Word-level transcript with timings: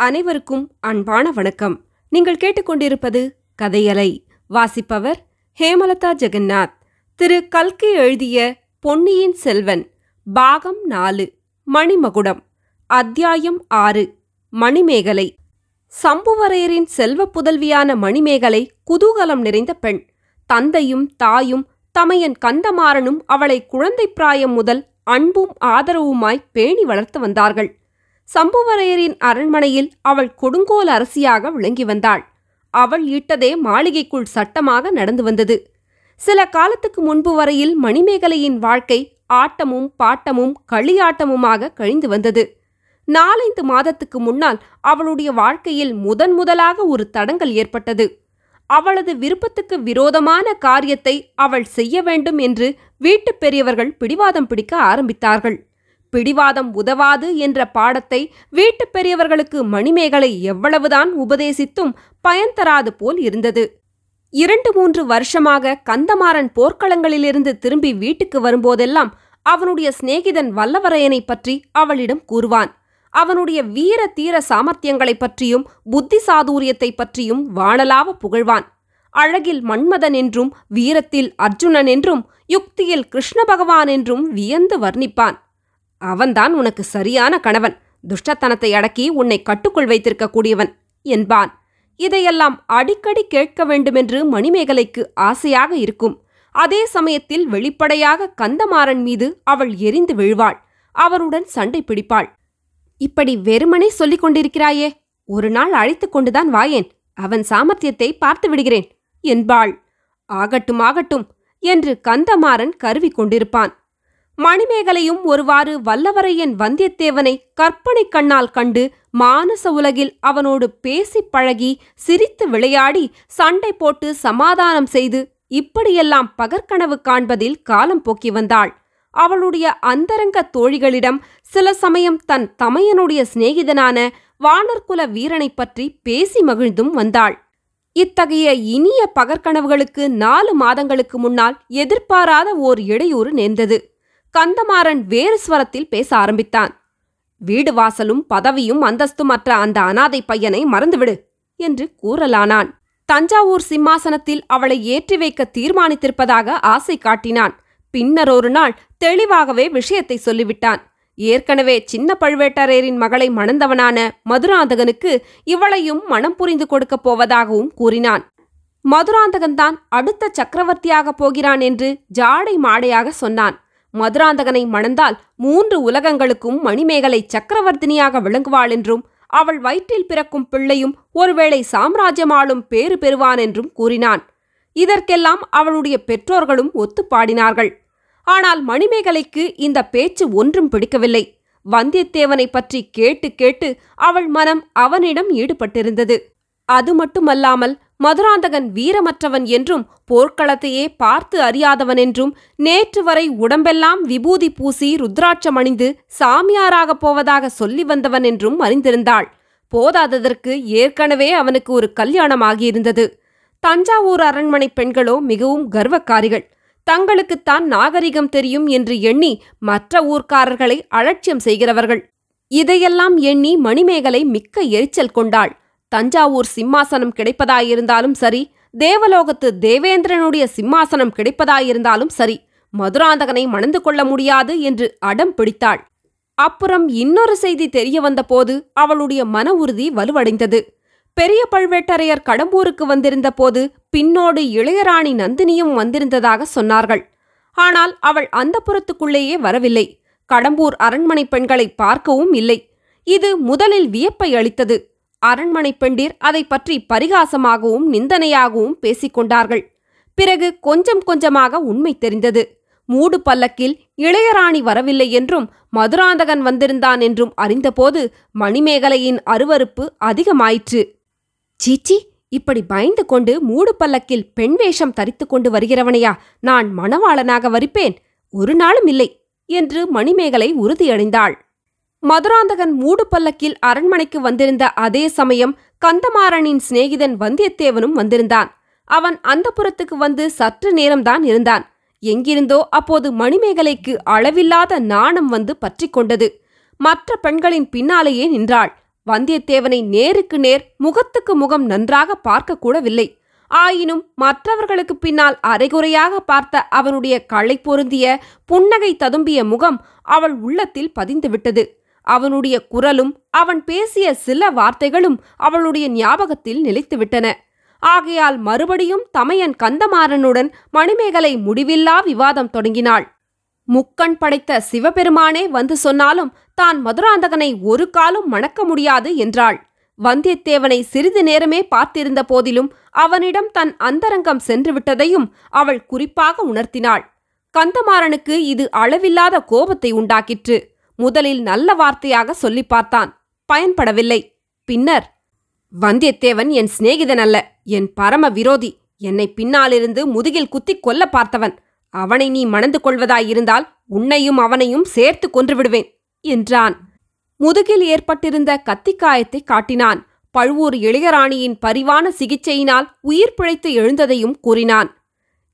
அனைவருக்கும் 0.00 0.70
அன்பான 0.80 1.30
வணக்கம். 1.30 1.84
நீங்கள் 2.08 2.36
கேட்டுக்கொண்டிருப்பது 2.36 3.30
கதையலை 3.62 4.24
வாசிப்பவர் 4.46 5.26
ஹேமலதா 5.60 6.14
ஜெகநாத். 6.14 6.72
திரு 7.14 7.48
கல்கி 7.48 7.92
எழுதிய 7.92 8.56
பொன்னியின் 8.80 9.32
செல்வன் 9.32 9.90
பாகம் 10.32 10.84
நாலு 10.84 11.32
மணிமகுடம் 11.74 12.40
அத்தியாயம் 12.86 13.64
ஆறு 13.68 14.14
மணிமேகலை. 14.50 15.34
சம்புவரையரின் 16.02 16.86
செல்வ 16.86 17.30
புதல்வியான 17.34 17.96
மணிமேகலை 17.96 18.72
குதூகலம் 18.90 19.40
நிறைந்த 19.40 19.74
பெண். 19.74 20.06
தந்தையும் 20.46 21.16
தாயும் 21.16 21.68
தமையன் 21.92 22.34
கந்தமாறனும் 22.44 23.20
அவளை 23.26 23.66
குழந்தை 23.66 24.08
பிராயம் 24.08 24.52
முதல் 24.52 24.86
அன்பும் 25.04 25.54
ஆதரவுமாய் 25.64 26.44
பேணி 26.52 26.84
வளர்த்து 26.84 27.20
வந்தார்கள். 27.20 27.79
சம்புவரையரின் 28.34 29.16
அரண்மனையில் 29.18 29.92
அவள் 30.02 30.34
கொடுங்கோல் 30.34 30.86
அரசியாக 30.86 31.50
விளங்கி 31.50 31.84
வந்தாள். 31.84 32.32
அவள் 32.70 33.04
ஈட்டதே 33.06 33.56
மாளிகைக்குள் 33.56 34.24
சட்டமாக 34.24 34.90
நடந்து 34.90 35.22
வந்தது. 35.22 35.70
சில 36.14 36.46
காலத்துக்கு 36.46 37.02
முன்பு 37.02 37.34
வரையில் 37.34 37.82
மணிமேகலையின் 37.82 38.58
வாழ்க்கை 38.58 39.18
ஆட்டமும் 39.34 39.88
பாட்டமும் 40.02 40.52
களியாட்டமுமாக 40.72 41.72
கழிந்து 41.72 42.08
வந்தது. 42.08 42.56
நாலைந்து 43.04 43.64
மாதத்துக்கு 43.64 44.20
முன்னால் 44.20 44.62
அவளுடைய 44.80 45.32
வாழ்க்கையில் 45.32 45.94
முதன் 45.94 46.32
முதலாக 46.32 46.84
ஒரு 46.84 47.10
தடங்கல் 47.10 47.52
ஏற்பட்டது. 47.52 48.24
அவளது 48.66 49.16
விருப்பத்துக்கு 49.16 49.82
விரோதமான 49.82 50.52
காரியத்தை 50.52 51.32
அவள் 51.34 51.64
செய்ய 51.64 52.02
வேண்டும் 52.02 52.38
என்று 52.38 52.74
வீட்டுப் 52.98 53.40
பெரியவர்கள் 53.40 53.96
பிடிவாதம் 53.96 54.46
பிடிக்க 54.46 54.82
ஆரம்பித்தார்கள். 54.82 55.56
பிடிவாதம் 56.10 56.74
உதவாது 56.74 57.36
என்ற 57.36 57.70
பாடத்தை 57.70 58.34
வீட்டுப் 58.50 58.92
பெரியவர்களுக்கு 58.92 59.64
மணிமேகலை 59.64 60.42
எவ்வளவுதான் 60.42 61.18
உபதேசித்தும் 61.20 61.94
பயன் 62.20 62.52
தராது 62.54 62.92
போல் 62.92 63.18
இருந்தது. 63.18 63.80
இரண்டு 64.30 64.72
மூன்று 64.74 65.06
வருஷமாக 65.06 65.82
கந்தமாறன் 65.90 66.50
போர்க்களங்களிலிருந்து 66.54 67.58
திரும்பி 67.58 67.94
வீட்டுக்கு 67.94 68.40
வரும்போதெல்லாம் 68.40 69.10
அவனுடைய 69.42 69.92
சிநேகிதன் 70.00 70.50
வல்லவரையனைப் 70.56 71.26
பற்றி 71.26 71.62
அவளிடம் 71.72 72.24
கூறுவான். 72.24 72.74
அவனுடைய 73.10 73.62
வீர 73.62 74.06
தீர 74.06 74.42
சாமர்த்தியங்களைப் 74.48 75.18
பற்றியும் 75.18 75.68
புத்தி 75.90 76.18
சாதுரியத்தைப் 76.26 76.96
பற்றியும் 76.96 77.56
வானலாவ 77.56 78.12
புகழ்வான். 78.18 78.66
அழகில் 79.10 79.64
மன்மதன் 79.64 80.12
என்றும் 80.12 80.54
வீரத்தில் 80.68 81.34
அர்ஜுனன் 81.36 81.86
என்றும் 81.86 82.30
யுக்தியில் 82.46 83.08
கிருஷ்ண 83.08 83.44
பகவான் 83.44 83.86
என்றும் 83.86 84.32
வியந்து 84.32 84.78
வர்ணிப்பான். 84.78 85.36
அவன்தான் 86.00 86.52
உனக்கு 86.52 86.82
சரியான 86.82 87.40
கணவன். 87.40 87.76
துஷ்டத்தனத்தை 88.08 88.70
அடக்கி 88.72 89.08
உன்னை 89.08 89.42
கட்டுக்குள் 89.42 89.86
வைத்திருக்க 89.86 90.30
கூடியவன் 90.30 90.76
என்பான். 91.02 91.50
இதையெல்லாம் 91.96 92.62
அடிக்கடி 92.66 93.26
கேட்க 93.26 93.64
வேண்டுமென்று 93.64 94.18
மணிமேகலைக்கு 94.38 95.02
ஆசையாக 95.14 95.74
இருக்கும். 95.76 96.22
அதே 96.52 96.86
சமயத்தில் 96.86 97.46
வெளிப்படையாக 97.46 98.32
கந்தமாறன் 98.42 99.02
மீது 99.02 99.40
அவள் 99.44 99.74
எரிந்து 99.74 100.14
விழுவாள். 100.14 100.56
அவருடன் 100.92 101.44
சண்டை 101.44 101.84
பிடிப்பாள். 101.86 102.28
இப்படி 102.96 103.36
வெறுமனே 103.36 103.88
சொல்லிக் 103.88 104.24
கொண்டிருக்கிறாயே 104.24 104.88
ஒரு 105.24 105.50
நாள் 105.50 105.72
அழைத்துக் 105.72 106.12
கொண்டுதான் 106.12 106.54
வாயேன். 106.54 106.88
அவன் 107.14 107.44
சாமர்த்தியத்தை 107.48 108.18
பார்த்து 108.18 108.48
விடுகிறேன் 108.48 108.88
என்பாள். 109.20 109.72
ஆகட்டும் 110.26 110.78
ஆகட்டும் 110.78 111.26
என்று 111.58 112.00
கந்தமாறன் 112.08 112.74
கருவி 112.76 113.10
கொண்டிருப்பான். 113.10 113.72
மணிமேகலையும் 114.40 115.22
ஒருவாறு 115.22 115.80
வல்லவரையன் 115.80 116.52
வந்தியத்தேவனை 116.58 117.42
கற்பனை 117.54 118.08
கண்ணால் 118.08 118.50
கண்டு 118.50 118.90
மானச 119.18 119.68
உலகில் 119.68 120.16
அவனோடு 120.20 120.70
பேசிப் 120.70 121.32
பழகி 121.32 121.80
சிரித்து 121.94 122.48
விளையாடி 122.48 123.10
சண்டை 123.26 123.72
போட்டு 123.72 124.14
சமாதானம் 124.14 124.86
செய்து 124.86 125.20
இப்படியெல்லாம் 125.48 126.34
பகற்கனவு 126.38 127.00
காண்பதில் 127.00 127.62
காலம் 127.62 128.02
போக்கி 128.02 128.30
வந்தாள். 128.30 128.72
அவளுடைய 129.10 129.78
அந்தரங்க 129.78 130.50
தோழிகளிடம் 130.56 131.18
சில 131.40 131.74
சமயம் 131.74 132.18
தன் 132.26 132.54
தமையனுடைய 132.62 133.24
சிநேகிதனான 133.34 134.08
வானர்குல 134.44 135.10
வீரனைப் 135.10 135.56
பற்றி 135.56 135.98
பேசி 136.02 136.40
மகிழ்ந்தும் 136.40 136.90
வந்தாள். 136.90 137.36
இத்தகைய 137.92 138.52
இனிய 138.52 139.12
பகற்கனவுகளுக்கு 139.20 140.08
நாலு 140.08 140.54
மாதங்களுக்கு 140.54 141.18
முன்னால் 141.18 141.56
எதிர்பாராத 141.68 142.54
ஓர் 142.54 142.80
இடையூறு 142.80 143.32
நேர்ந்தது. 143.32 143.78
கந்தமாறன் 144.38 145.04
வேறு 145.04 145.40
ஸ்வரத்தில் 145.46 145.88
பேச 145.88 146.16
ஆரம்பித்தான். 146.16 146.72
வீடு 147.36 147.72
வாசலும் 147.72 148.22
பதவியும் 148.34 148.82
அந்தஸ்துமற்ற 148.82 149.48
அந்த 149.48 149.80
அனாதை 149.80 150.22
பையனை 150.22 150.64
மறந்துவிடு 150.64 151.14
என்று 151.56 151.94
கூறலானான். 152.02 152.68
தஞ்சாவூர் 153.04 153.64
சிம்மாசனத்தில் 153.68 154.42
அவளை 154.46 154.84
ஏற்றி 154.84 155.16
வைக்க 155.16 155.50
தீர்மானித்திருப்பதாக 155.58 156.48
ஆசை 156.60 156.98
காட்டினான். 156.98 157.54
பின்னர் 157.90 158.28
ஒரு 158.28 158.50
நாள் 158.50 158.78
தெளிவாகவே 158.98 159.68
விஷயத்தை 159.68 160.20
சொல்லிவிட்டான். 160.24 160.80
ஏற்கனவே 161.14 161.82
சின்ன 161.86 162.16
பழுவேட்டரையரின் 162.20 162.96
மகளை 162.96 163.30
மணந்தவனான 163.30 164.10
மதுராந்தகனுக்கு 164.30 165.22
இவளையும் 165.44 166.02
மனம் 166.06 166.36
புரிந்து 166.36 166.66
கொடுக்கப் 166.66 167.08
போவதாகவும் 167.08 167.72
கூறினான். 167.74 168.22
மதுராந்தகன்தான் 168.84 169.76
அடுத்த 169.88 170.32
சக்கரவர்த்தியாகப் 170.38 171.18
போகிறான் 171.22 171.60
என்று 171.60 171.98
ஜாடை 172.18 172.54
மாடையாக 172.62 173.08
சொன்னான். 173.08 173.56
மதுராந்தகனை 173.94 174.62
மணந்தால் 174.66 175.16
மூன்று 175.36 175.76
உலகங்களுக்கும் 175.82 176.58
மணிமேகலை 176.60 177.20
சக்கரவர்த்தினியாக 177.34 178.20
விளங்குவாள் 178.20 178.72
என்றும் 178.76 179.02
அவள் 179.32 179.58
வயிற்றில் 179.58 180.06
பிறக்கும் 180.06 180.46
பிள்ளையும் 180.48 180.94
ஒருவேளை 181.12 181.60
சாம்ராஜ்யமாளும் 181.72 182.62
பேறு 182.68 182.96
பெறுவான் 182.98 183.38
என்றும் 183.38 183.70
கூறினான். 183.72 184.22
இதற்கெல்லாம் 184.76 185.42
அவளுடைய 185.50 185.96
பெற்றோர்களும் 186.04 186.72
ஒத்துப்பாடினார்கள். 186.74 187.70
ஆனால் 188.26 188.60
மணிமேகலைக்கு 188.62 189.44
இந்த 189.56 189.78
பேச்சு 189.84 190.24
ஒன்றும் 190.32 190.68
பிடிக்கவில்லை. 190.68 191.22
வந்தியத்தேவனை 191.66 192.46
பற்றி 192.46 192.80
கேட்டு 192.90 193.28
கேட்டு 193.34 193.68
அவள் 194.08 194.28
மனம் 194.28 194.62
அவனிடம் 194.84 195.30
ஈடுபட்டிருந்தது. 195.34 196.16
அது 196.68 196.92
மட்டுமல்லாமல் 196.94 197.74
மதுராந்தகன் 198.00 198.68
வீரமற்றவன் 198.72 199.46
என்றும் 199.46 199.84
போர்க்களத்தையே 200.10 200.84
பார்த்து 200.96 201.42
அறியாதவன் 201.42 201.96
என்றும் 201.96 202.32
நேற்று 202.56 203.02
வரை 203.02 203.24
உடம்பெல்லாம் 203.28 204.00
விபூதி 204.02 204.48
பூசி 204.50 204.88
ருத்ராட்சம் 204.96 205.58
அணிந்து 205.60 205.88
சாமியாராகப் 206.18 207.00
போவதாக 207.00 207.48
சொல்லி 207.48 207.84
வந்தவன் 207.84 208.22
என்றும் 208.22 208.58
அறிந்திருந்தாள். 208.60 209.28
போதாததற்கு 209.72 210.52
ஏற்கனவே 210.64 211.28
அவனுக்கு 211.32 211.72
ஒரு 211.72 211.88
கல்யாணம் 211.92 212.40
ஆகியிருந்தது 212.40 213.04
தஞ்சாவூர் 213.62 214.20
அரண்மனை 214.20 214.68
பெண்களோ 214.80 215.16
மிகவும் 215.20 215.66
கர்வக்காரிகள். 215.72 216.44
தங்களுக்குத்தான் 216.86 217.64
நாகரிகம் 217.66 218.28
தெரியும் 218.28 218.66
என்று 218.66 218.94
எண்ணி 219.00 219.32
மற்ற 219.58 220.02
ஊர்க்காரர்களை 220.02 220.78
அலட்சியம் 220.88 221.38
செய்கிறவர்கள். 221.38 222.02
இதையெல்லாம் 222.50 223.16
எண்ணி 223.16 223.56
மணிமேகலை 223.56 224.24
மிக்க 224.24 224.60
எரிச்சல் 224.76 225.16
கொண்டாள். 225.18 225.52
தஞ்சாவூர் 225.92 226.48
சிம்மாசனம் 226.56 227.16
கிடைப்பதாயிருந்தாலும் 227.18 228.16
சரி 228.22 228.42
தேவலோகத்து 228.74 229.48
தேவேந்திரனுடைய 229.66 230.44
சிம்மாசனம் 230.56 231.14
கிடைப்பதாயிருந்தாலும் 231.18 232.12
சரி 232.18 232.36
மதுராந்தகனை 232.74 233.44
மணந்து 233.48 233.78
கொள்ள 233.80 234.00
முடியாது 234.04 234.52
என்று 234.60 234.86
அடம் 235.10 235.32
பிடித்தாள். 235.34 235.80
அப்புறம் 236.38 236.84
இன்னொரு 237.02 237.34
செய்தி 237.36 237.66
தெரிய 237.68 238.00
வந்தபோது 238.00 238.54
அவளுடைய 238.72 239.22
மன 239.24 239.52
உறுதி 239.52 239.86
வலுவடைந்தது. 239.90 240.60
பெரிய 241.16 241.40
பழுவேட்டரையர் 241.50 242.26
கடம்பூருக்கு 242.28 242.84
வந்திருந்த 242.86 243.28
போது 243.30 243.62
பின்னோடு 243.96 244.42
இளையராணி 244.58 245.12
நந்தினியும் 245.22 245.74
வந்திருந்ததாக 245.74 246.46
சொன்னார்கள். 246.54 247.02
ஆனால் 247.56 247.92
அவள் 248.00 248.28
அந்த 248.40 248.56
புறத்துக்குள்ளேயே 248.66 249.36
வரவில்லை. 249.46 249.86
கடம்பூர் 250.30 250.76
அரண்மனை 250.86 251.24
பெண்களை 251.24 251.66
பார்க்கவும் 251.82 252.32
இல்லை. 252.32 252.58
இது 253.06 253.28
முதலில் 253.50 253.88
வியப்பை 253.88 254.30
அளித்தது. 254.40 254.76
அரண்மனை 255.22 255.72
பெண்டிர் 255.72 256.14
அதை 256.18 256.42
பற்றி 256.44 256.76
பரிகாசமாகவும் 256.92 257.86
நிந்தனையாகவும் 257.92 258.76
பேசிக்கொண்டார்கள் 258.80 259.62
பிறகு 260.18 260.48
கொஞ்சம் 260.60 261.02
கொஞ்சமாக 261.04 261.60
உண்மை 261.70 261.92
தெரிந்தது. 261.98 262.42
மூடு 262.88 263.18
பல்லக்கில் 263.22 263.74
இளையராணி 263.96 264.60
வரவில்லை 264.62 265.08
என்றும் 265.10 265.46
மதுராந்தகன் 265.68 266.42
வந்திருந்தான் 266.42 267.00
என்றும் 267.00 267.32
அறிந்தபோது 267.34 268.00
மணிமேகலையின் 268.38 269.20
அருவருப்பு 269.26 269.84
அதிகமாயிற்று. 270.04 270.80
சீச்சி 271.60 271.96
இப்படி 272.28 272.62
பயந்து 272.62 273.04
கொண்டு 273.06 273.32
மூடு 273.40 273.72
பல்லக்கில் 273.74 274.26
பெண் 274.34 274.56
வேஷம் 274.56 274.92
தரித்து 274.92 275.24
கொண்டு 275.26 275.48
வருகிறவனையா? 275.50 276.12
நான் 276.40 276.66
மணவாளனாக 276.78 277.50
வரிப்பேன். 277.50 277.94
ஒரு 278.34 278.54
நாளும் 278.54 278.86
இல்லை 278.86 279.08
என்று 279.48 279.80
மணிமேகலை 279.86 280.48
உறுதியடைந்தாள். 280.54 281.34
மதுராந்தகன் 282.02 282.72
மூடு 282.72 283.06
பல்லக்கில் 283.06 283.56
அரண்மனைக்கு 283.60 284.20
வந்திருந்த 284.20 284.72
அதே 284.84 285.08
சமயம் 285.08 285.58
கந்தமாறனின் 285.84 286.62
சிநேகிதன் 286.68 287.14
வந்தியத்தேவனும் 287.20 287.92
வந்திருந்தான். 287.92 288.48
அவன் 288.84 289.20
அந்த 289.22 289.46
புறத்துக்கு 289.56 289.96
வந்து 289.96 290.30
சற்று 290.30 290.70
நேரம்தான் 290.74 291.22
இருந்தான். 291.22 291.64
எங்கிருந்தோ 292.02 292.58
அப்போது 292.70 293.12
மணிமேகலைக்கு 293.12 293.96
அளவில்லாத 294.04 294.78
நாணம் 294.78 295.26
வந்து 295.26 295.56
பற்றி 295.56 295.88
கொண்டது. 295.88 296.28
மற்ற 296.76 297.16
பெண்களின் 297.16 297.68
பின்னாலேயே 297.68 298.26
நின்றாள். 298.26 298.72
வந்தியத்தேவனை 299.06 299.80
நேருக்கு 299.84 300.38
நேர் 300.38 300.64
முகத்துக்கு 300.76 301.34
முகம் 301.34 301.66
நன்றாக 301.66 302.16
பார்க்கக்கூடவில்லை. 302.28 303.06
ஆயினும் 303.50 304.02
மற்றவர்களுக்கு 304.14 304.96
பின்னால் 304.96 305.36
அரைகுறையாக 305.40 306.20
பார்த்த 306.20 306.62
அவனுடைய 306.78 307.14
களை 307.26 307.56
பொருந்திய 307.58 308.18
புன்னகை 308.44 308.96
ததும்பிய 308.96 309.44
முகம் 309.44 309.78
அவள் 310.02 310.36
உள்ளத்தில் 310.38 310.92
பதிந்துவிட்டது. 311.00 311.64
அவனுடைய 312.02 312.66
குரலும் 312.66 313.20
அவன் 313.30 313.64
பேசிய 313.64 314.14
சில 314.14 314.50
வார்த்தைகளும் 314.50 315.16
அவளுடைய 315.36 315.88
ஞாபகத்தில் 315.88 316.64
நிலைத்துவிட்டன. 316.64 317.32
ஆகையால் 317.78 318.38
மறுபடியும் 318.38 319.06
தமையன் 319.12 319.54
கந்தமாறனுடன் 319.62 320.52
மணிமேகலை 320.70 321.36
முடிவில்லா 321.36 322.02
விவாதம் 322.04 322.50
தொடங்கினாள். 322.50 323.18
முக்கண் 323.64 324.16
படைத்த 324.18 324.60
சிவபெருமானே 324.60 325.48
வந்து 325.48 325.76
சொன்னாலும் 325.76 326.32
தான் 326.54 326.86
மதுராந்தகனை 326.86 327.62
ஒரு 327.62 327.90
காலும் 327.90 328.28
மணக்க 328.28 328.64
முடியாது 328.64 329.16
என்றாள். 329.16 329.68
வந்தியத்தேவனை 330.04 330.80
சிறிது 330.82 331.22
நேரமே 331.22 331.68
பார்த்திருந்த 331.70 332.22
போதிலும் 332.22 332.72
அவனிடம் 332.90 333.50
தன் 333.50 333.76
அந்தரங்கம் 333.76 334.40
சென்றுவிட்டதையும் 334.46 335.26
அவள் 335.50 335.86
குறிப்பாக 335.86 336.44
உணர்த்தினாள். 336.52 337.04
கந்தமாறனுக்கு 337.54 338.34
இது 338.36 338.70
அளவில்லாத 338.70 339.40
கோபத்தை 339.40 339.92
உண்டாக்கிற்று. 339.92 340.69
முதலில் 341.00 341.42
நல்ல 341.42 341.74
வார்த்தையாக 341.74 342.30
சொல்லி 342.30 342.62
பார்த்தான். 342.62 343.10
பயன்படவில்லை. 343.52 344.20
பின்னர் 344.64 345.06
வந்தியத்தேவன் 345.80 346.50
என் 346.50 346.70
சிநேகிதன் 346.78 347.22
அல்ல. 347.24 347.36
என் 347.64 347.88
பரம 347.92 348.28
விரோதி. 348.28 348.70
என்னை 348.98 349.26
பின்னாலிருந்து 349.32 350.06
முதுகில் 350.06 350.48
குத்திக் 350.48 350.82
கொல்ல 350.82 351.08
பார்த்தவன். 351.12 351.54
அவனை 351.94 352.26
நீ 352.30 352.42
மணந்து 352.44 352.78
கொள்வதாயிருந்தால் 352.84 353.64
உன்னையும் 353.86 354.38
அவனையும் 354.38 354.84
சேர்த்து 354.84 355.30
கொன்று 355.30 355.56
விடுவேன் 355.56 355.88
என்றான். 356.20 356.74
முதுகில் 357.36 357.82
ஏற்பட்டிருந்த 357.82 358.62
கத்திக்காயத்தை 358.64 359.40
காட்டினான். 359.42 360.00
பழுவூர் 360.34 360.74
இளையராணியின் 360.74 361.56
பரிவான 361.66 362.04
சிகிச்சையினால் 362.18 362.86
உயிர் 363.00 363.34
பிழைத்து 363.34 363.70
எழுந்ததையும் 363.70 364.36
கூறினான். 364.40 364.90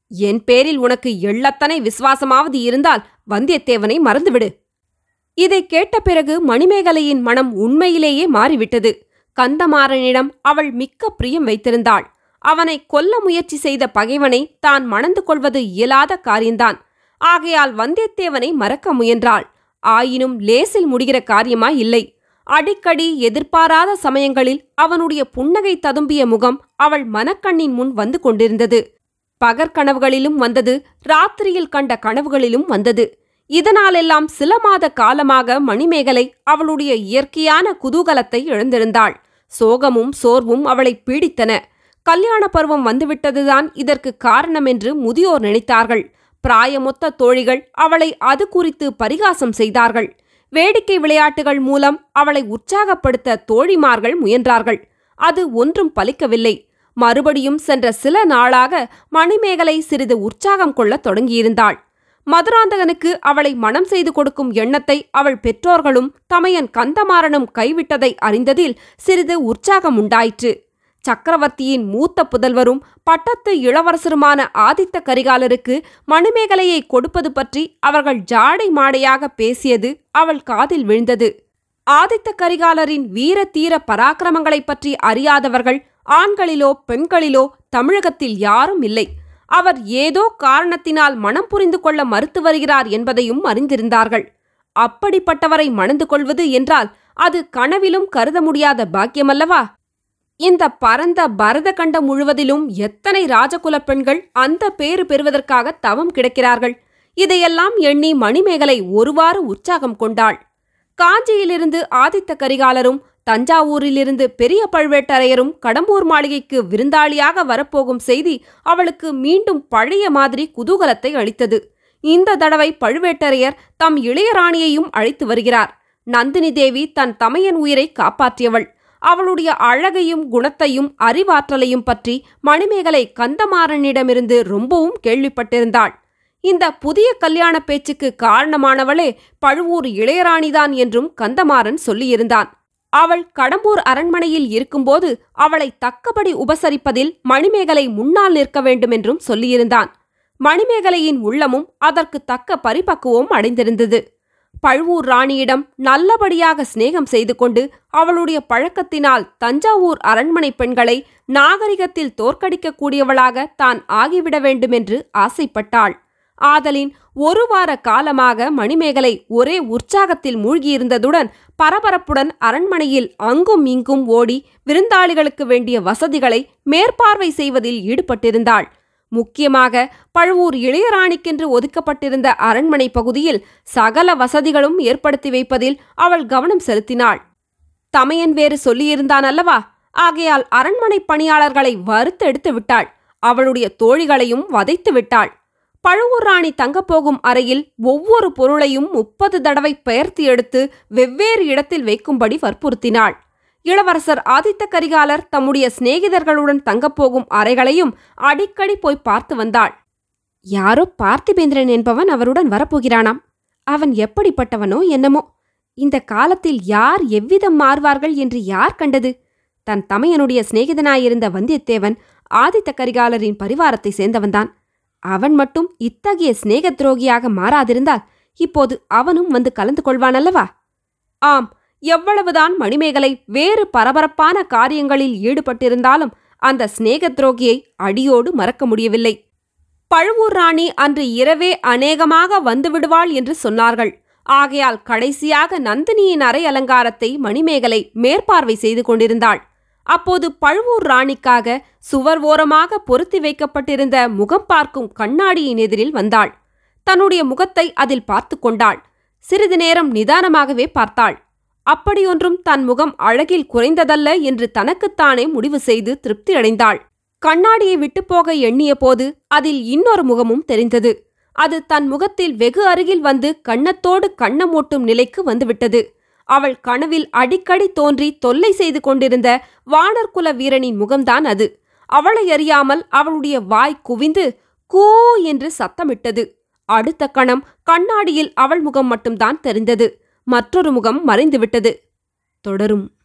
என் 0.08 0.44
பேரில் 0.44 0.76
உனக்கு 0.76 1.10
எள்ளத்தனை 1.20 1.76
விசுவாசமாவது 1.80 2.58
இருந்தால் 2.68 3.02
வந்தியத்தேவனை 3.30 3.96
மறந்துவிடு. 4.04 4.48
இதை 5.38 5.66
கேட்ட 5.66 6.00
பிறகு 6.00 6.34
மணிமேகலையின் 6.46 7.20
மனம் 7.20 7.50
உண்மையிலேயே 7.54 8.26
மாறிவிட்டது. 8.26 8.90
கந்தமாறனிடம் 9.36 10.30
அவள் 10.40 10.70
மிக்க 10.72 11.10
பிரியம் 11.10 11.44
வைத்திருந்தாள். 11.44 12.06
அவனை 12.38 12.76
கொல்ல 12.86 13.12
முயற்சி 13.20 13.56
செய்த 13.56 13.84
பகைவனை 13.88 14.40
தான் 14.60 14.84
மணந்து 14.84 15.22
கொள்வது 15.24 15.60
இயலாத 15.62 16.16
காரியம்தான் 16.16 16.78
ஆகையால் 17.20 17.72
வந்தியத்தேவனை 17.74 18.52
மறக்க 18.52 18.92
முயன்றாள். 18.92 19.44
ஆயினும் 19.82 20.36
லேசில் 20.38 20.88
முடிகிற 20.92 21.18
காரியமா 21.22 21.68
இல்லை. 21.68 22.02
அடிக்கடி 22.46 23.06
எதிர்பாராத 23.18 23.90
சமயங்களில் 23.96 24.60
அவனுடைய 24.74 25.22
புன்னகை 25.24 25.74
ததும்பிய 25.86 26.22
முகம் 26.26 26.58
அவள் 26.76 27.04
மனக்கண்ணின் 27.06 27.72
முன் 27.72 27.92
வந்து 27.92 28.20
கொண்டிருந்தது. 28.20 28.80
பகற்கனவுகளிலும் 29.40 30.38
வந்தது 30.44 30.74
ராத்திரியில் 31.08 31.68
கண்ட 31.68 31.98
கனவுகளிலும் 32.02 32.66
வந்தது. 32.66 33.04
இதனாலெல்லாம் 33.50 34.26
சில 34.26 34.58
மாத 34.62 34.90
காலமாக 34.90 35.60
மணிமேகலை 35.60 36.34
அவளுடைய 36.44 36.94
இயற்கையான 36.94 37.76
குதூகலத்தை 37.82 38.40
இழந்திருந்தாள் 38.52 39.14
சோகமும் 39.60 40.12
சோர்வும் 40.22 40.64
அவளை 40.64 41.02
பீடித்தன. 41.06 41.58
கல்யாண 42.02 42.48
பருவம் 42.48 42.86
வந்துவிட்டதுதான் 42.86 43.66
இதற்கு 43.72 44.16
காரணம் 44.16 44.64
என்று 44.64 44.94
முதியோர் 44.94 45.42
நினைத்தார்கள். 45.42 46.04
பிராயமொத்த 46.48 47.14
தோழிகள் 47.16 47.68
அவளை 47.72 48.16
அது 48.16 48.48
குறித்து 48.48 48.94
பரிகாசம் 48.94 49.52
செய்தார்கள். 49.52 50.16
வேடிக்கை 50.50 50.98
விளையாட்டுகள் 50.98 51.60
மூலம் 51.60 52.08
அவளை 52.12 52.42
உற்சாகப்படுத்த 52.42 53.44
தோழிமார்கள் 53.52 54.16
முயன்றார்கள். 54.24 54.80
அது 55.14 55.52
ஒன்றும் 55.52 55.92
பலிக்கவில்லை. 56.00 56.54
மறுபடியும் 56.92 57.58
சென்ற 57.58 57.92
சில 57.92 58.24
நாளாக 58.24 58.92
மணிமேகலை 59.08 59.80
சிறிது 59.80 60.20
உற்சாகம் 60.20 60.72
கொள்ளத் 60.72 61.06
தொடங்கியிருந்தாள். 61.06 61.76
மதுராந்தகனுக்கு 62.26 63.10
அவளை 63.20 63.54
மனம் 63.54 63.84
செய்து 63.84 64.12
கொடுக்கும் 64.12 64.52
எண்ணத்தை 64.52 65.08
அவள் 65.10 65.38
பெற்றோர்களும் 65.38 66.14
தமையன் 66.26 66.70
கந்தமாறனும் 66.78 67.48
கைவிட்டதை 67.54 68.14
அறிந்ததில் 68.14 68.78
சிறிது 68.96 69.44
உற்சாகம் 69.44 69.98
உண்டாயிற்று. 69.98 70.64
சக்கரவர்த்தியின் 71.04 71.84
மூத்த 71.84 72.24
புதல்வரும் 72.24 72.80
பட்டத்து 73.04 73.54
இளவரசருமான 73.56 74.40
ஆதித்த 74.58 75.00
கரிகாலருக்கு 75.04 75.74
மணிமேகலையை 76.08 76.86
கொடுப்பது 76.86 77.32
பற்றி 77.32 77.76
அவர்கள் 77.80 78.20
ஜாடை 78.32 78.68
மாடையாக 78.76 79.28
பேசியது 79.36 79.90
அவள் 80.10 80.42
காதில் 80.42 80.84
விழுந்தது. 80.84 81.28
ஆதித்த 81.90 82.28
கரிகாலரின் 82.42 83.06
வீர 83.08 83.44
தீர 83.44 83.84
பராக்கிரமங்களைப் 83.86 84.66
பற்றி 84.66 84.96
அறியாதவர்கள் 84.96 85.78
ஆண்களிலோ 86.10 86.72
பெண்களிலோ 86.92 87.44
தமிழகத்தில் 87.68 88.36
யாரும் 88.38 88.82
இல்லை. 88.82 89.06
அவர் 89.46 89.82
ஏதோ 89.84 90.34
காரணத்தினால் 90.38 91.14
மனம் 91.14 91.46
புரிந்து 91.48 91.80
கொள்ள 91.80 92.04
மறுத்து 92.04 92.40
வருகிறார் 92.42 92.86
என்பதையும் 92.86 93.44
அறிந்திருந்தார்கள். 93.44 94.24
அப்படிப்பட்டவரை 94.76 95.70
மணந்து 95.70 96.06
கொள்வது 96.06 96.50
என்றால் 96.50 96.88
அது 97.14 97.48
கனவிலும் 97.48 98.08
கருத 98.08 98.40
முடியாத 98.40 98.88
பாக்கியமல்லவா? 98.92 99.62
இந்த 100.40 100.68
பரந்த 100.68 101.28
பரத 101.28 101.72
கண்டம் 101.72 102.04
முழுவதிலும் 102.04 102.68
எத்தனை 102.68 103.24
ராஜகுலப் 103.24 103.86
பெண்கள் 103.86 104.28
அந்த 104.32 104.70
பேறு 104.70 105.06
பெறுவதற்காக 105.06 105.70
தவம் 105.70 106.12
கிடக்கிறார்கள்? 106.14 106.74
இதையெல்லாம் 107.14 107.76
எண்ணி 107.76 108.14
மணிமேகலை 108.14 108.80
ஒருவாறு 108.80 109.44
உற்சாகம் 109.44 109.96
கொண்டாள். 109.96 110.38
காஞ்சியிலிருந்து 110.98 111.80
ஆதித்த 111.94 112.32
கரிகாலரும் 112.34 113.00
தஞ்சாவூரிலிருந்து 113.26 114.26
பெரிய 114.40 114.68
பழுவேட்டரையரும் 114.72 115.52
கடம்பூர் 115.66 116.04
மாளிகைக்கு 116.04 116.58
விருந்தாளியாக 116.62 117.44
வரப்போகும் 117.44 117.98
செய்தி 117.98 118.34
அவளுக்கு 118.62 119.12
மீண்டும் 119.12 119.68
பழைய 119.68 120.10
மாதிரி 120.10 120.44
குதூகலத்தை 120.56 121.10
அளித்தது. 121.16 121.58
இந்த 122.00 122.36
தடவை 122.36 122.68
பழுவேட்டரையர் 122.80 123.58
தம் 123.76 123.96
இளையராணியையும் 123.96 124.88
அழைத்து 124.90 125.26
வருகிறார். 125.26 125.70
நந்தினி 126.06 126.52
தேவி 126.52 126.82
தன் 126.92 127.16
தமையன் 127.16 127.54
உயிரை 127.54 127.86
காப்பாற்றியவள். 127.98 128.66
அவளுடைய 129.02 129.50
அழகையும் 129.52 130.28
குணத்தையும் 130.28 130.88
அறிவாற்றலையும் 131.04 131.84
பற்றி 131.84 132.14
மணிமேகலை 132.40 133.02
கந்தமாறனிடமிருந்து 133.20 134.36
ரொம்பவும் 134.42 134.96
கேள்விப்பட்டிருந்தாள். 135.06 135.92
இந்த 136.40 136.64
புதிய 136.84 137.08
கல்யாண 137.18 137.60
பேச்சுக்கு 137.60 138.08
காரணமானவளே 138.22 139.08
பழுவூர் 139.38 139.88
இளையராணிதான் 140.02 140.72
என்றும் 140.72 141.10
கந்தமாறன் 141.20 141.80
சொல்லியிருந்தான். 141.86 142.48
அவள் 143.00 143.22
கடம்பூர் 143.38 143.80
அரண்மனையில் 143.90 144.48
இருக்கும்போது 144.48 145.08
அவளை 145.44 145.68
தக்கபடி 145.84 146.32
உபசரிப்பதில் 146.44 147.12
மணிமேகலை 147.32 147.84
முன்னால் 147.98 148.34
நிற்க 148.38 148.60
வேண்டுமென்றும் 148.60 149.22
சொல்லியிருந்தான். 149.28 149.88
மணிமேகலையின் 150.40 151.20
உள்ளமும் 151.28 151.66
அதற்கு 151.88 152.18
தக்க 152.24 152.58
பரிபக்குவம் 152.66 153.32
அடைந்திருந்தது. 153.36 154.00
பழுவூர் 154.64 155.06
ராணியிடம் 155.06 155.62
நல்லபடியாக 155.86 156.64
சிநேகம் 156.70 157.08
செய்து 157.14 157.34
கொண்டு 157.36 157.62
அவளுடைய 158.00 158.38
பழக்கத்தினால் 158.52 159.26
தஞ்சாவூர் 159.38 160.00
அரண்மனை 160.10 160.50
பெண்களை 160.60 160.96
நாகரிகத்தில் 161.38 162.14
தோற்கடிக்கக்கூடியவளாக 162.20 163.46
தான் 163.62 163.80
ஆகிவிட 164.00 164.38
வேண்டுமென்று 164.40 164.98
ஆசைப்பட்டாள். 165.18 165.94
ஆதலின் 166.44 166.92
ஒரு 167.16 167.46
வார 167.46 167.70
காலமாக 167.76 168.50
மணிமேகலை 168.50 169.24
ஒரே 169.28 169.54
உற்சாகத்தில் 169.74 170.38
மூழ்கியிருந்ததுடன் 170.44 171.28
பரபரப்புடன் 171.62 172.30
அரண்மனையில் 172.38 173.14
அங்கும் 173.16 173.66
இங்கும் 173.66 174.02
ஓடி 174.06 174.36
விருந்தாளிகளுக்கு 174.64 175.44
வேண்டிய 175.46 175.80
வசதிகளை 175.80 176.40
மேற்பார்வை 176.62 177.30
செய்வதில் 177.30 177.78
ஈடுபட்டிருந்தாள். 177.92 178.66
முக்கியமாக 179.08 179.92
பழுவூர் 180.12 180.54
இளையராணிக்கென்று 180.54 181.46
ஒதுக்கப்பட்டிருந்த 181.56 182.26
அரண்மனை 182.48 182.88
பகுதியில் 182.90 183.40
சகல 183.62 184.14
வசதிகளும் 184.14 184.78
ஏற்படுத்தி 184.78 185.30
வைப்பதில் 185.30 185.80
அவள் 185.94 186.26
கவனம் 186.26 186.58
செலுத்தினாள். 186.58 187.20
தமையன் 187.94 188.32
வேறு 188.32 188.58
சொல்லியிருந்தான் 188.64 189.28
அல்லவா? 189.30 189.58
ஆகையால் 189.90 190.46
அரண்மனை 190.48 191.00
பணியாளர்களை 191.00 191.76
வறுத்தெடுத்து 191.86 192.52
விட்டாள். 192.52 192.88
அவளுடைய 193.22 193.66
தோழிகளையும் 193.82 194.46
வதைத்து 194.48 194.92
விட்டாள். 194.92 195.30
பழுவூர் 195.86 196.24
ராணி 196.24 196.50
தங்கப்போகும் 196.52 197.18
அறையில் 197.20 197.62
ஒவ்வொரு 197.82 198.32
பொருளையும் 198.32 198.88
முப்பது 198.90 199.40
தடவை 199.40 199.72
பெயர்த்து 199.78 200.22
எடுத்து 200.24 200.60
வெவ்வேறு 200.88 201.46
இடத்தில் 201.46 201.84
வைக்கும்படி 201.84 202.36
வற்புறுத்தினாள். 202.40 203.14
இளவரசர் 203.62 204.22
ஆதித்த 204.28 204.64
கரிகாலர் 204.70 205.26
தம்முடைய 205.30 205.66
சிநேகிதர்களுடன் 205.78 206.60
தங்கப்போகும் 206.64 207.26
அறைகளையும் 207.28 207.92
அடிக்கடி 208.14 208.76
போய் 208.76 209.04
பார்த்து 209.08 209.36
வந்தாள். 209.36 209.72
யாரோ 210.46 210.84
பார்த்திபேந்திரன் 211.02 211.68
என்பவன் 211.68 212.08
அவருடன் 212.08 212.50
வரப்போகிறானாம். 212.50 213.22
அவன் 213.66 213.92
எப்படிப்பட்டவனோ 213.92 214.80
என்னமோ. 214.88 215.22
இந்த 215.74 215.96
காலத்தில் 216.00 216.60
யார் 216.64 217.02
எவ்விதம் 217.08 217.56
மாறுவார்கள் 217.60 218.14
என்று 218.14 218.38
யார் 218.44 218.74
கண்டது? 218.74 219.10
தன் 219.66 219.86
தமையனுடைய 219.88 220.40
சிநேகிதனாயிருந்த 220.50 221.26
வந்தியத்தேவன் 221.30 221.96
ஆதித்த 222.34 222.70
கரிகாலரின் 222.76 223.40
பரிவாரத்தை 223.42 223.90
சேர்ந்தவன்தான். 223.96 224.50
அவன் 225.02 225.34
மட்டும் 225.34 225.68
இத்தகைய 225.78 226.34
சிநேக 226.34 226.70
துரோகியாக 226.70 227.28
மாறாதிருந்தால் 227.28 228.04
இப்போது 228.40 228.84
அவனும் 228.86 229.26
வந்து 229.26 229.52
கலந்து 229.52 229.82
கொள்வானல்லவா 229.84 230.46
ஆம் 231.22 231.48
எவ்வளவுதான் 231.78 232.56
மணிமேகலை 232.56 233.22
வேறு 233.26 233.64
பரபரப்பான 233.70 234.42
காரியங்களில் 234.42 235.16
ஈடுபட்டிருந்தாலும் 235.20 236.14
அந்த 236.38 236.66
சிநேக 236.66 237.08
துரோகியை 237.08 237.56
அடியோடு 237.76 238.32
மறக்க 238.32 238.66
முடியவில்லை. 238.66 239.14
பழுவூர் 239.88 240.32
ராணி 240.32 240.66
அன்று 240.74 241.12
இரவே 241.12 241.50
அநேகமாக 241.60 242.40
வந்துவிடுவாள் 242.40 243.10
என்று 243.10 243.34
சொன்னார்கள். 243.42 243.92
ஆகையால் 244.22 244.82
கடைசியாக 244.82 245.58
நந்தினியின் 245.58 246.20
அரை 246.20 246.46
அலங்காரத்தை 246.46 247.10
மணிமேகலை 247.16 247.90
மேற்பார்வை 247.92 248.54
செய்து 248.54 248.82
கொண்டிருந்தாள். 248.82 249.40
அப்போது 249.86 250.26
பழுவூர் 250.32 250.86
ராணிக்காக 250.86 251.56
சுவர் 251.78 252.20
ஓரமாக 252.20 252.78
பொருத்தி 252.78 253.18
வைக்கப்பட்டிருந்த 253.20 253.96
முகம் 254.08 254.46
பார்க்கும் 254.46 254.92
கண்ணாடியின் 254.92 255.56
எதிரில் 255.56 255.90
வந்தாள். 255.90 256.32
தன்னுடைய 256.82 257.24
முகத்தை 257.24 257.66
அதில் 257.72 258.04
பார்த்து 258.04 258.38
கொண்டாள். 258.38 258.80
சிறிது 259.24 259.56
நேரம் 259.56 259.94
நிதானமாகவே 259.94 260.66
பார்த்தாள். 260.72 261.16
அப்படியொன்றும் 261.66 262.38
தன் 262.42 262.64
முகம் 262.64 262.92
அழகில் 262.96 263.48
குறைந்ததல்ல 263.52 264.08
என்று 264.20 264.46
தனக்குத்தானே 264.50 265.24
முடிவு 265.26 265.58
செய்து 265.58 265.92
திருப்தி 266.00 266.34
அடைந்தாள். 266.34 266.78
கண்ணாடியை 267.22 267.76
விட்டுப்போக 267.76 268.28
எண்ணிய 268.48 268.72
போது 268.74 269.04
அதில் 269.28 269.60
இன்னொரு 269.64 270.02
முகமும் 270.04 270.44
தெரிந்தது. 270.44 270.92
அது 271.36 271.56
தன் 271.66 271.86
முகத்தில் 271.88 272.34
வெகு 272.36 272.62
அருகில் 272.66 273.00
வந்து 273.00 273.28
கண்ணத்தோடு 273.48 274.06
கண்ணமூட்டும் 274.22 274.84
நிலைக்கு 274.84 275.22
வந்துவிட்டது. 275.22 275.80
அவள் 276.26 276.60
கனவில் 276.60 277.10
அடிக்கடி 277.10 277.68
தோன்றி 277.68 278.18
தொல்லை 278.18 278.52
செய்து 278.52 278.80
கொண்டிருந்த 278.80 279.28
வானர்குல 279.70 280.34
வீரனின் 280.34 280.80
முகம்தான் 280.80 281.24
அது. 281.24 281.62
அவளை 281.86 282.30
அறியாமல் 282.30 282.86
அவளுடைய 282.90 283.40
வாய் 283.40 283.82
குவிந்து 283.82 284.24
கூ 284.66 284.84
என்று 285.22 285.52
சத்தமிட்டது. 285.58 286.22
அடுத்த 286.64 287.08
கணம் 287.08 287.46
கண்ணாடியில் 287.62 288.32
அவள் 288.34 288.60
முகம் 288.60 288.86
மட்டும்தான் 288.86 289.40
தெரிந்தது. 289.40 290.02
மற்றொரு 290.24 290.72
முகம் 290.72 291.08
மறைந்துவிட்டது. 291.08 291.72
தொடரும். 292.40 292.95